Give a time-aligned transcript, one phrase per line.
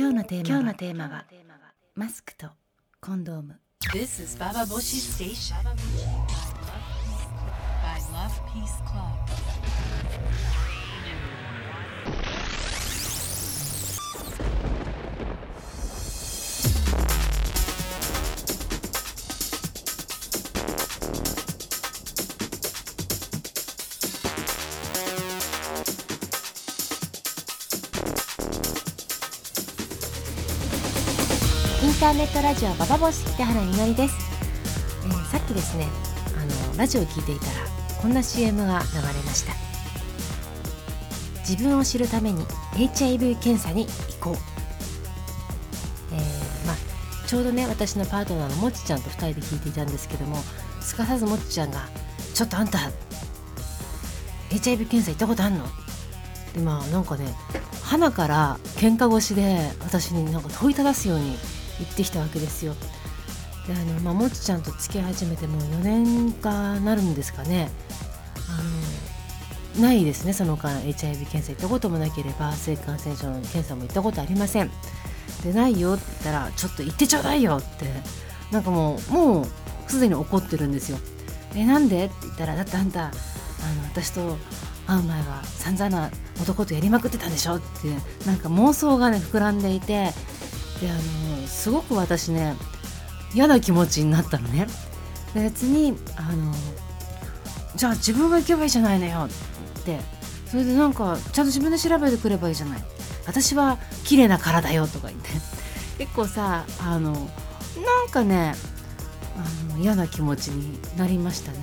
[0.00, 1.26] 今日のテーマ今日のテーマは
[1.94, 2.46] マスクと
[3.02, 3.60] コンドーム
[3.92, 5.74] This is Baba Boshi Station by
[8.10, 9.59] Love Peace Club.
[32.00, 34.14] ターネットラジオババボシ北原みのりです、
[35.04, 35.86] えーさっきですね
[36.36, 37.52] あのラジオを聞いていたら
[38.00, 39.52] こんな CM が流れました。
[41.48, 42.44] 自分を知るために
[42.76, 44.34] HIV 検査に行こう、
[46.14, 50.36] えーまあ、ちょうどね私のパートナーのもちちゃんと2人で聞いていたんですけども
[50.80, 51.88] すかさずもちちゃんが
[52.34, 52.78] 「ちょっとあんた
[54.50, 55.66] HIV 検査行ったことあんの?」
[56.54, 57.34] でまあなんかね
[57.82, 61.36] 鼻から喧嘩越しで私になんか問いただすように
[61.80, 62.74] 言ってきたわけですよ。
[63.66, 67.70] であの、まあ、もちちゃんと付き始めてもう4年かなるんですかね。
[68.48, 74.70] あのないですねその間 HIV 検査行ったこともなければ性感染症の検査も行ったことありません。
[75.44, 77.86] でないよって言ったらちょっと行ってちょうだいよって
[78.50, 79.46] なんかもうもう
[79.88, 80.98] すでに怒ってるんですよ。
[81.54, 83.12] えなんでって言ったらだってあんたあの
[83.84, 84.36] 私と
[84.86, 86.10] 会う前は散々な
[86.42, 87.88] 男とやりまくってたでしょって
[88.26, 90.12] なんか妄想がね膨らんでいて
[90.80, 92.54] であのすごく私ね
[93.34, 94.66] 嫌な気持ちになったのね。
[95.34, 96.52] 別にあの
[97.76, 99.28] じゃあ自分が行けばいいじゃないのよ。
[99.80, 100.00] って。
[100.46, 102.82] それでなんかちゃんと自分で調べてくればいいじゃない。
[103.26, 105.30] 私は綺麗な体よとか言って。
[105.98, 108.54] 結構さあのなんかね
[109.36, 111.58] あの嫌な気持ちになりましたね。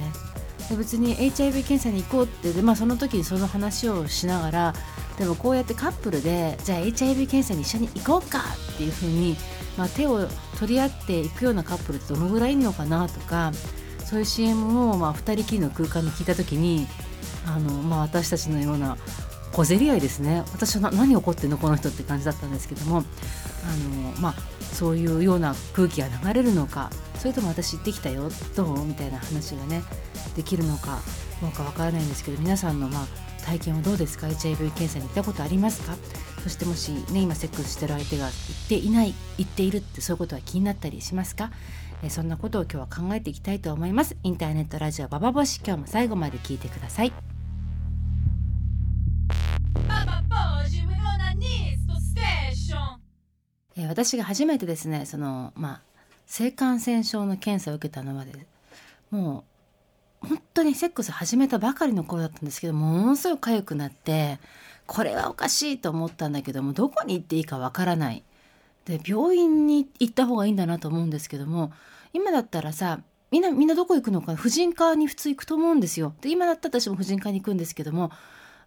[0.69, 2.53] で別に HIV 検査に行こうって。
[2.53, 4.73] で、まあ、その時にその話をしながら
[5.17, 8.39] でもこうやってカップルでじゃあ HIV 検査に一緒に行こうか
[8.73, 9.35] っていう風に
[9.77, 10.27] まあ、手を
[10.59, 13.51] 取り合っていくようなカップルってどのぐらいいるのかなとか
[14.03, 16.87] そういう CM をまあ2人きりの空間で聞いた時に
[17.45, 18.97] あの、まあ、私たちのような
[19.51, 20.43] 小競り合いですね。
[20.51, 21.57] 私は何起こってんの？
[21.57, 23.01] この人って感じだったんですけどもあ
[24.15, 24.33] の、まあ、
[24.73, 26.89] そういうような空気が流れるのか
[27.19, 28.83] それとも私行ってきたよどう？
[28.83, 29.83] みたいな話がね
[30.35, 30.99] できるのか
[31.41, 35.95] どうかわからないんですけど皆さんのまあ体験はどうですか？HIV 検査に行ったことありますか？
[36.43, 38.33] そしてもしね今セックスしてる相手が行っ
[38.67, 41.51] ていない行っているってそういうことは気になったりしますか？
[42.03, 44.17] えそんなことを今日は考えていきたいと思います。
[44.21, 47.13] インターネットラジオババボシ今日も最後まで聞いてください
[53.75, 55.81] え私が初めてですねそのまあ
[56.25, 58.33] 性感染症の検査を受けたのはで
[59.09, 59.43] もう
[60.21, 64.39] 本当にセックス始めたばかりの頃だったんですけどものすごく痒くなって
[64.85, 68.23] これはおかしいと思ったんだけどもどこに行っていいかわからない。
[68.85, 71.73] で病院に行った方がいいんだなと思うんですけども
[72.13, 73.01] 今だったらさ
[73.31, 76.13] みんなみんなどこ行くのか婦人科に普通行くと思うんですよ。
[76.21, 78.11] で今だったら私も婦人科に行くんですけども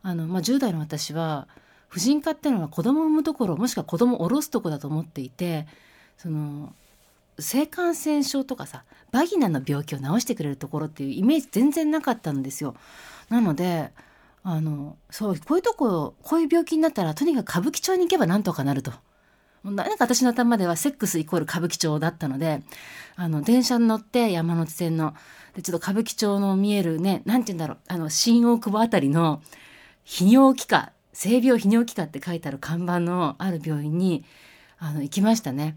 [0.03, 1.49] あの、まあ、10代の私は
[1.89, 5.67] 婦人科っていうのは子供を産むところもしくは子供を下ろすとこだと思っていて
[6.19, 6.75] その
[7.41, 12.75] 性感染症とかさバギナの病気を治してくれるところっていうイメージ全然なかったんですよ。
[13.29, 13.93] なので
[14.43, 18.93] あのそうこういうとここういう病気になったらとにかく歌舞伎町に行けばなんとかなると。
[19.63, 22.63] もうなんか私の頭ではセックスイコール歌舞伎町だったので
[23.17, 25.15] あの電車に乗って山手線の
[25.55, 29.43] でちょっと歌舞伎町の見えるねなんて言うんだろうあの新大久保あたりの
[30.07, 34.25] 泌尿器科性病泌尿器科って書いてある看板のある病院に
[34.79, 35.77] あの行きましたね。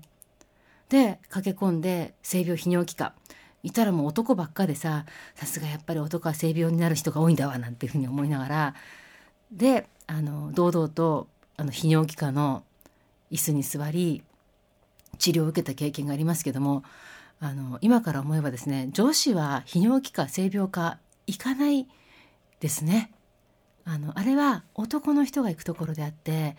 [0.89, 3.13] で駆け込んで性病泌尿器科
[3.63, 5.05] いたらもう男ばっかでさ
[5.35, 8.75] さすがやっぱり男は性病になる人が多いんだわなんていうふうに思いながら
[9.51, 12.63] であの堂々とあの泌尿器科の
[13.31, 14.23] 椅子に座り
[15.17, 16.83] 治療を受けた経験がありますけども
[17.39, 21.87] あの今から思えばですね女子は泌尿器科性病科行かない
[22.59, 23.11] ですね。
[23.85, 26.55] あのあれは男の人が行くところであって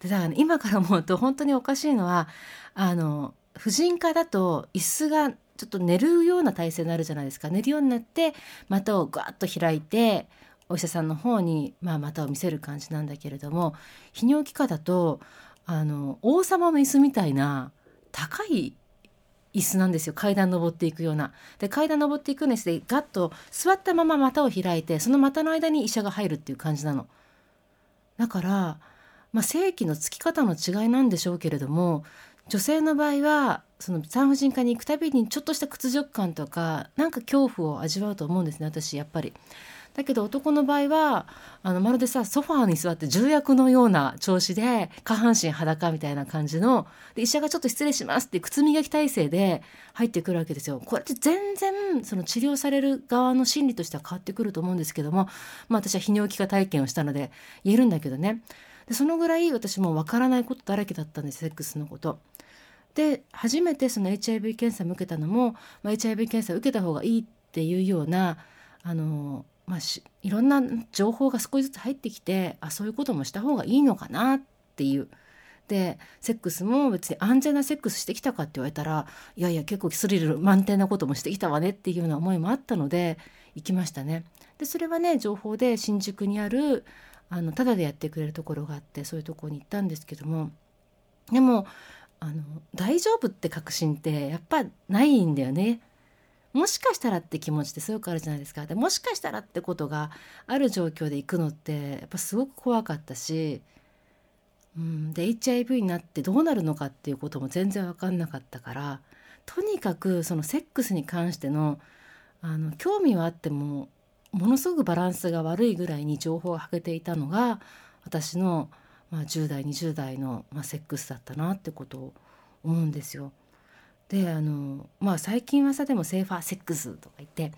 [0.00, 2.28] でだから、ね、今から思うと本当におかしいのは
[2.74, 8.34] あの婦人科だと椅子がちょっと寝るような体勢になるじゃないですか寝るようになって
[8.68, 10.26] 股をガーッと開いて
[10.68, 13.74] お医者さんの方に、まあ、股を見せる感じなんだけれども
[14.14, 15.20] 泌尿器科だと
[15.66, 17.70] あの王様の椅子みたいな
[18.10, 18.74] 高い
[19.54, 21.32] 椅子なんですよ階段登っていくような。
[21.58, 27.06] で階段登っていくんですでガッと座ったまま股を開いてその股の間に医者が入るっていう感じなの。
[28.16, 28.78] だから、
[29.32, 32.04] まあ、正規のつき方の違いなんでしょうけれども
[32.48, 39.32] 女性の場合はその産婦人科に行くたびにちょっとした屈辱感とかなんか恐怖を味わうと思うんですね私やっぱり。
[39.94, 41.26] だけど男の場合は
[41.62, 49.62] あのまるでさソファーに座って重役のような調子で下半身裸みたいな感じので医者がちょっと失礼しますって靴磨き体制で
[49.92, 50.80] 入ってくるわけですよ。
[50.84, 55.28] これって全然その治療される側の心理としては変わってくると思うんですけども、
[55.68, 57.30] まあ、私は泌尿器科体験をしたので
[57.64, 58.40] 言えるんだけどね
[58.86, 62.18] でそのぐらい私もわからないことだらけだったんですセックスのこと。
[62.94, 68.38] で初めてその HIV 検査を受けたのも、まあ、HIV 検査を受けた方がいいっていうような
[68.82, 69.80] あの、まあ、
[70.22, 70.62] いろんな
[70.92, 74.40] 情報が少しずつ入ってきてあそういうこともした方がいいのかなっ
[74.76, 75.08] ていう。
[75.68, 79.06] でセックスも別に安全なセックスしてきたかって言われたら
[79.36, 83.16] いやいや結構スリル満点なこともしてきたわねっていうような思いもあったので
[83.54, 84.24] 行きましたね。
[84.58, 86.84] でそれはね情報で新宿にある
[87.30, 90.50] あのタダでやってくれるところがあってそういうところに行ったんですけども
[91.30, 91.66] でも
[92.22, 95.80] あの大丈夫って確信ってやっぱないんだよね。
[96.52, 98.64] もしかしたらって気持ちってすごくあるじゃないですか。
[98.64, 100.12] でもしかしたらってことが
[100.46, 103.60] ある状況で行くのってやっぱすごく怖かったし、
[104.78, 109.00] うん、で HIV になってどうなるのかっていうことも全然分かんなかったから
[109.44, 111.80] とにかくそのセックスに関しての
[112.40, 113.88] あの興味はあっても
[114.30, 117.60] ものすごくバランスが悪いぐらいに情報が欠けていたのが
[118.04, 118.68] 私の
[119.12, 122.12] まあ、10代20代の、まあ、セックスだったなってことを
[122.64, 123.30] 思うんですよ。
[124.08, 127.50] であのまあ最近はさでもセーファーセックスとか言って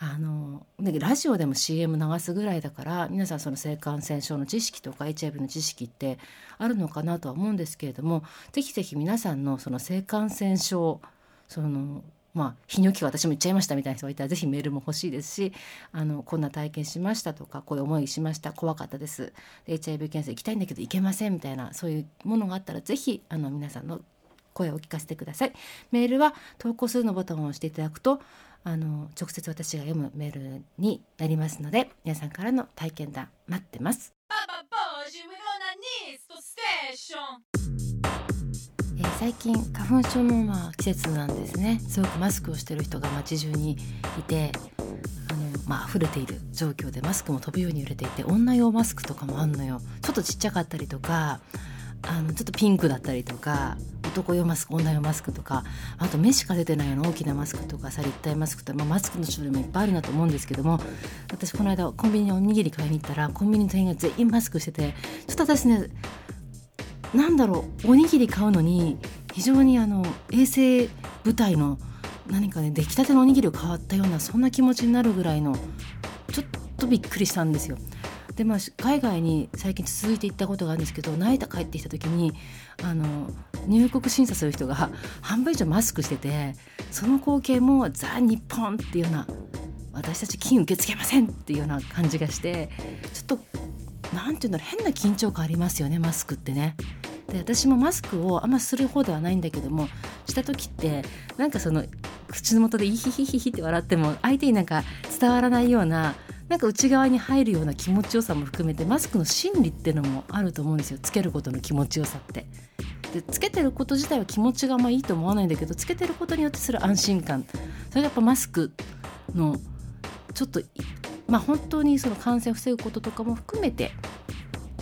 [0.00, 6.18] あのラジオでも CM 流すぐらいだから皆さんその性感染症の知識とか HIV の知識って
[6.58, 11.00] あるのかなとは思うんですけれどもぜひぜひ皆さんのその性感染症
[11.46, 12.02] その
[12.34, 15.52] まあ、泌尿器私も言っちゃいましたみたいな人がいたらぜひメールも欲しいですし
[15.92, 19.32] あのこんな体験しましたとかこういう思いしました怖かったです。
[19.66, 24.00] HIV 検査行きたいんだけど行けませんみたいなそういうものがあったらぜひあの皆さんの
[24.52, 25.52] 声を聞かせてください。
[25.90, 28.20] メールは投稿するのボタンを押していただくと
[28.62, 34.12] あの直接私が読むメールになりますので皆さんからの体験談待ってます。
[39.20, 41.78] 最近花粉症もまあ季節なんですね。
[41.86, 43.72] すごくマスクをしてる人が街中に
[44.18, 44.50] いて
[45.30, 49.82] あのまあ溢れている状況でマスクも飛ぶように売れていて女用マスクとかもあんのよ。
[50.00, 51.40] ちょっとちっちゃかったりとか
[52.00, 55.64] あのちょっとピンクだったりとか男用マスク女用マスクとか
[55.98, 60.80] あと目しか出てないような大きなマスクとかさ立体マスクとか、まあ、マスクの種類もいっぱいあるなと思うんですけども
[61.30, 64.94] 私この間コンビニにおにぎり買いに行ったらコンビニの店員が全員マスクしてて
[65.26, 65.90] ちょっと私ね
[67.14, 68.98] なんだろうおにぎり買うのに
[69.32, 70.88] 非常にあの衛生
[71.24, 71.78] 部隊の
[72.28, 75.56] 何かね出来たてのおにぎりを買ったようなそんな気持ちになるぐらいの
[76.32, 76.46] ちょっ
[76.76, 77.76] とびっくりしたんですよ。
[78.36, 82.32] でまあ海外に最近続いて行ったことがあるんですけど成田帰ってきた時に
[82.82, 83.30] あの
[83.66, 84.90] 入国審査する人が
[85.20, 86.54] 半分以上マスクしてて
[86.90, 89.26] その光景もザ・日本っていうような
[89.92, 92.70] 私たち金受け付けませんっていうような感じがして
[93.12, 93.38] ちょっと
[94.14, 96.76] 何て言うんだろう変な緊張感ありますよねマスクってね。
[97.30, 99.88] で私もマスクをあんまする方ではないんだけども
[100.26, 101.04] した時って
[101.36, 101.84] なんかその
[102.28, 104.82] 口の元でイヒヒヒヒって笑っても相手になんか
[105.20, 106.14] 伝わらないような
[106.48, 110.98] なんか内側に入るような気持ちよさも含めてマスクの心理っていうのもあると思うんですよ。
[111.00, 112.46] つけることの気持ちよさって。
[113.14, 117.44] でつけてること自体は気持ちがまあいいと思わないんだけどつけてることによってする安心感。
[117.90, 118.72] それがやっぱマスク
[119.32, 119.56] の
[120.34, 120.60] ちょっと
[121.28, 123.92] まあ本当にその感染を防ぐこととかも含めて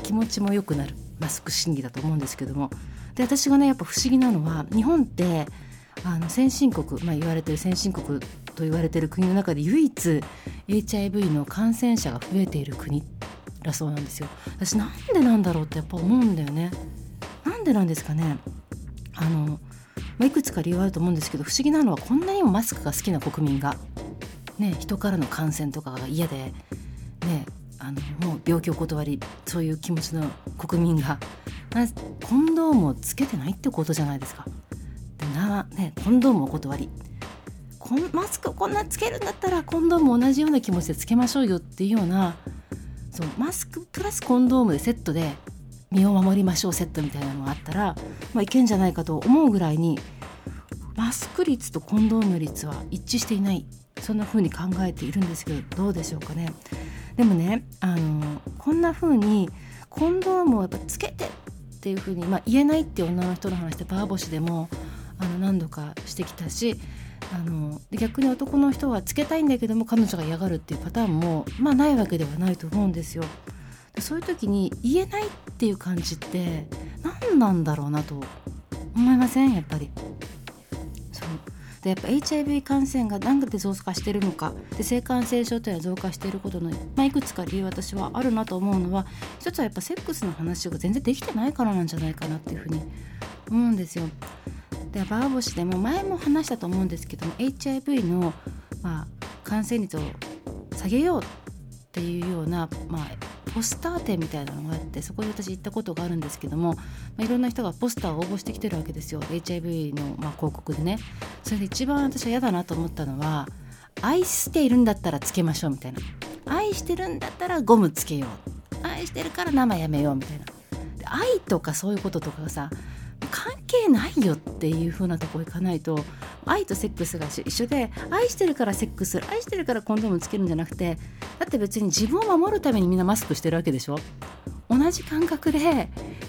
[0.02, 0.94] 気持ちも良くなる。
[1.20, 2.70] マスク審議だと思うんですけども。
[3.14, 5.46] で私がねやっぱ不思議なのは日本って
[6.04, 8.20] あの先進国、まあ、言われてる先進国
[8.54, 10.20] と言われてる国の中で唯一
[10.68, 13.02] HIV の感染者が増えている国
[13.62, 14.28] だそうなんですよ。
[14.56, 16.70] 私なんでなんだろうってやっぱ思うんだよね。
[17.44, 18.38] なんでなんですかね。
[19.16, 19.58] あの、
[20.18, 23.76] まあ、いくつか理由あると思うんですけど不思議なのはこんなにもマスクが好きな国民が
[24.58, 26.52] ね人からの感染とかが嫌で
[27.88, 30.25] あのもう病気を断りそういう気持ちの
[30.59, 31.18] 国民が
[32.23, 34.45] コンドームをつけてないってことじゃないですか。
[35.16, 36.88] でなね、コンドームお断り
[37.78, 42.37] こんマスクこんなつけるんだったらコンドーム同じような気持ちでつけましょうよっていうような
[43.11, 45.33] そうマスクプラスコンドームでセットで
[45.90, 47.97] 身を守りましょうセットみたいなのがあったら、
[48.35, 49.99] まあ、いけんじゃないかと思うぐらいに
[50.97, 53.64] マスク率とコンドーム率は一致していない
[54.00, 56.52] そんな風に考えているんですけどどうでしょうかね。
[57.18, 59.50] でもねあのこんな風に
[59.90, 61.28] コンドームをやっぱつけてっ
[61.80, 64.68] ていう風に、まあ、言えないってい女の人の話でパーボシでも
[65.18, 66.80] あの何度かしてきたし
[67.34, 73.25] あの逆に男の人はつけたいんだけども彼女が嫌がるっていうパターンもまあないわけではないと思うんですよ。
[73.98, 76.68] そういう時に言えないっていう感じって
[77.02, 78.22] 何なんだろうなと
[78.94, 79.54] 思いません？
[79.54, 79.90] やっぱり。
[81.82, 89.06] でやっぱ HIV 感染が何で増加してるのかで性感染症というのは増加していることの、まあ、いくつか理由私はあるなと思うのは
[89.38, 92.82] 一つはやっぱセックスの話が全然できてないからなんじゃないかなっていうふうに
[93.50, 94.04] 思うんですよ。
[94.92, 98.32] でバーボシでも前も話したと思うんですけども HIV の、
[98.82, 99.06] まあ、
[99.44, 100.00] 感染率を
[100.75, 101.25] 下げようっ
[101.92, 103.06] ていうような、まあ、
[103.55, 106.83] ポスター展みたいなのがあってそこに私行ったことがあるんですけども、ま
[107.19, 109.21] あ、いろんな人がポスターを応募してきてるわけですよ。
[109.31, 110.99] HIV の、まあ、広告でね。
[111.43, 113.47] それで一番私は嫌だなと思ったのは
[114.02, 115.99] 愛しているんだったらつけましょうみたいな。
[116.47, 118.87] 愛してるんだったらゴムつけよう。
[118.87, 120.45] 愛してるから生やめようみたいな。
[121.11, 122.71] 愛とかそういうこととかがさ
[123.31, 126.05] 関係ないよっていう風なとこ行かないと
[126.47, 130.97] 愛とセックスが一緒で愛してるからセックス愛してるからコンドームつけるんじゃなくて
[131.38, 133.99] だって別に自分を守るためにみんなマスクしてるわけでしょ？
[134.71, 135.88] 同じ感覚で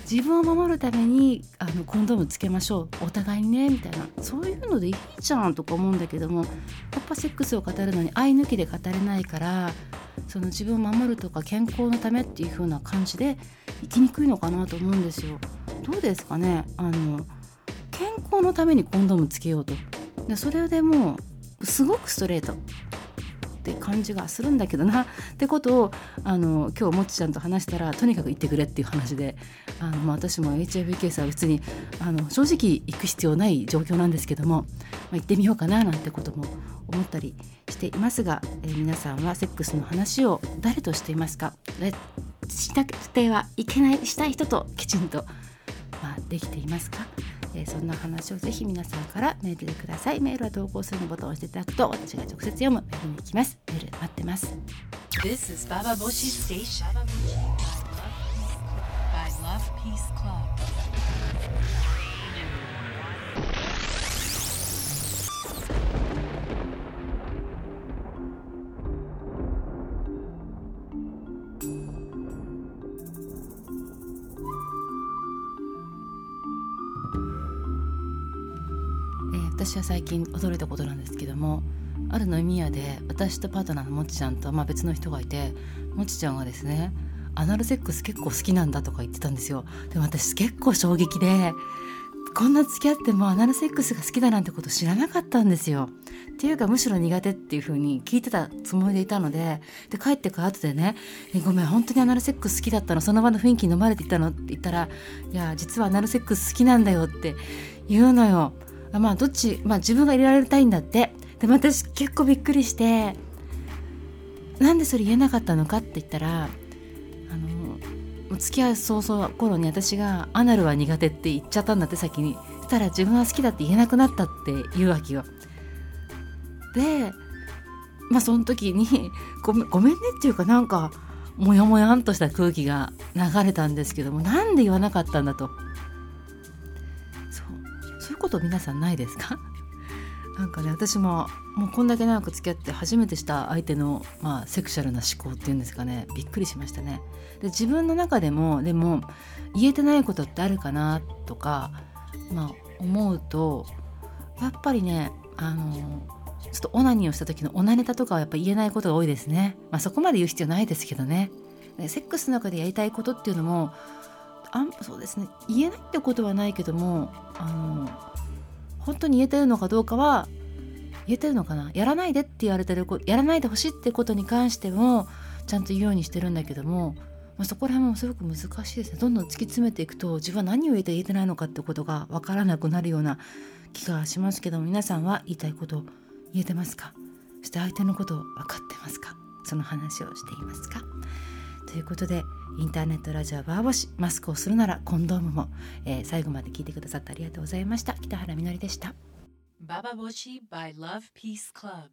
[0.10, 3.06] 自分を守るためにあのコンドームつけましょう。
[3.06, 4.08] お互いにねみたいな。
[4.22, 9.72] そういうのでいいじゃんとか思うんだけどもやっぱセックスを語るのに愛抜きで語れないから
[10.28, 13.38] その自分を守るとか健康のためっていう風な感じで
[13.82, 15.38] 生きにくいのかなと思うんですよ。
[15.84, 16.66] どうですかね？
[16.78, 17.26] あの
[17.92, 19.74] 健康のためにコンドームつけようと。
[20.30, 21.18] でそれでも
[21.60, 22.56] うすごくストレートっ
[23.64, 25.06] て感じがするんだけどな っ
[25.38, 25.92] てことを
[26.24, 29.36] あの今日もっちちゃんと話したらとにかく言ってくれっていう話で
[29.80, 31.62] あの、まあ、私も HIV 検査は別に
[32.00, 34.68] あの正直行く必要ない状況なんですけども、ま
[35.14, 36.46] あ、行ってみようかななんてことも
[36.88, 37.36] 思ったり
[37.68, 41.54] していますが、えー、皆さんはセックスの話を誰としていますか？
[42.48, 45.26] しなくてはいけないしたい人ときちんと、
[46.04, 47.06] まあ、できていますか？
[47.56, 50.20] えー、そんな話をぜひ皆さんからメールでください。
[50.22, 53.58] メールは投稿するのボタンを押していただくと私が直接読むメールに行きます。
[53.68, 54.58] メール待ってます。
[55.24, 56.86] This is Baba Boshi Station.
[59.12, 60.49] By Love Peace Club.
[79.60, 81.64] 私は最近驚いたことなんですけども
[82.10, 85.54] ある飲み屋で私とパートナーのもちちゃんと、まあ、別の人がいて
[85.96, 86.94] もちちゃんがですね
[87.36, 91.52] アナルセックス結構好きなんだとか言ってたんですよでも私結構衝撃で
[92.34, 95.90] こんな付き合ってもアナルセックスが好きだなんてこと知らなかったんですよ
[96.32, 100.96] っていうかむしろ苦手っていう風に聞いてたつもりでいたのでで帰ってから後でね
[101.44, 103.02] 「ごめん本当にアナルセックス好きだったの？
[103.02, 104.88] その場の雰囲気に飲まれていたの?」って言ったら
[105.34, 107.36] 「いや実はアナルセックス好きなんだよ」って
[107.90, 108.54] 言うのよ。
[108.94, 111.14] まあどっち、まあ、自分が入れられたいんだって。
[111.40, 113.16] でも私結構びっくりして
[114.60, 116.48] なんでそれ言えなかったのかって言ったらあ
[118.32, 122.36] の付き合う早々頃に私がアナルは苦手って言っちゃったんだって先に。
[122.36, 125.24] したら自分は好きだって言えなくなったって言うわけよ。
[126.76, 127.12] で
[128.12, 129.12] まあその時に
[129.44, 130.92] ごめんごめんねっていうかなんか
[131.36, 135.50] モヤモヤんとした空気が流れたんですけどもなんで言わなかったんだと。
[138.20, 139.40] こと皆さんないですか？
[140.38, 147.02] なんかね私ももうこんだけ長く付き合って初めてした相手の、まあ、セクシャルな思考っていうんですかねびっくりしましたね。
[147.42, 149.02] で自分の中でもでも
[149.56, 151.72] 言えてないことってあるかなとか、
[152.32, 153.66] まあ、思うと
[154.42, 155.74] やっぱりねあの
[156.52, 159.58] ちょっとオナニーをした時のオナネタとかはやっぱ言えないことが多いですね。
[159.72, 161.32] まあ、そこまで言う必要ないですけどね。
[161.88, 163.72] セックスの中でやりたいことっていうのも
[164.52, 167.90] あそうですね言えないってことはないけどもあの
[168.80, 170.28] 本当に言えてるのかどうかは
[171.06, 171.72] 言えてるのかな？
[171.74, 175.08] やらないでって言われてるやらないでほしいってことに関しても
[175.48, 176.96] ちゃんと言うようにしてるんだけども、
[177.38, 179.00] まあ、そこら辺もすごく難しいですね。
[179.00, 183.18] どんどん突き詰めていくと自分は何を言えて言えてないのかってことが分からなくなるような
[183.74, 185.84] 気がしますけども皆さんは言いたいこと
[186.34, 186.94] 言えてますか？
[187.42, 189.16] そして相手のことを分かってますか？
[189.46, 190.82] その話をしていますか？
[191.68, 192.24] ということで
[192.58, 195.50] インターネットラジオバーボシマスクをするならコンドームも、
[195.86, 198.94] えー最後まで聞いてくださってありがとうございました北原みのりでした
[199.62, 201.90] ババボシ by Love Peace Club.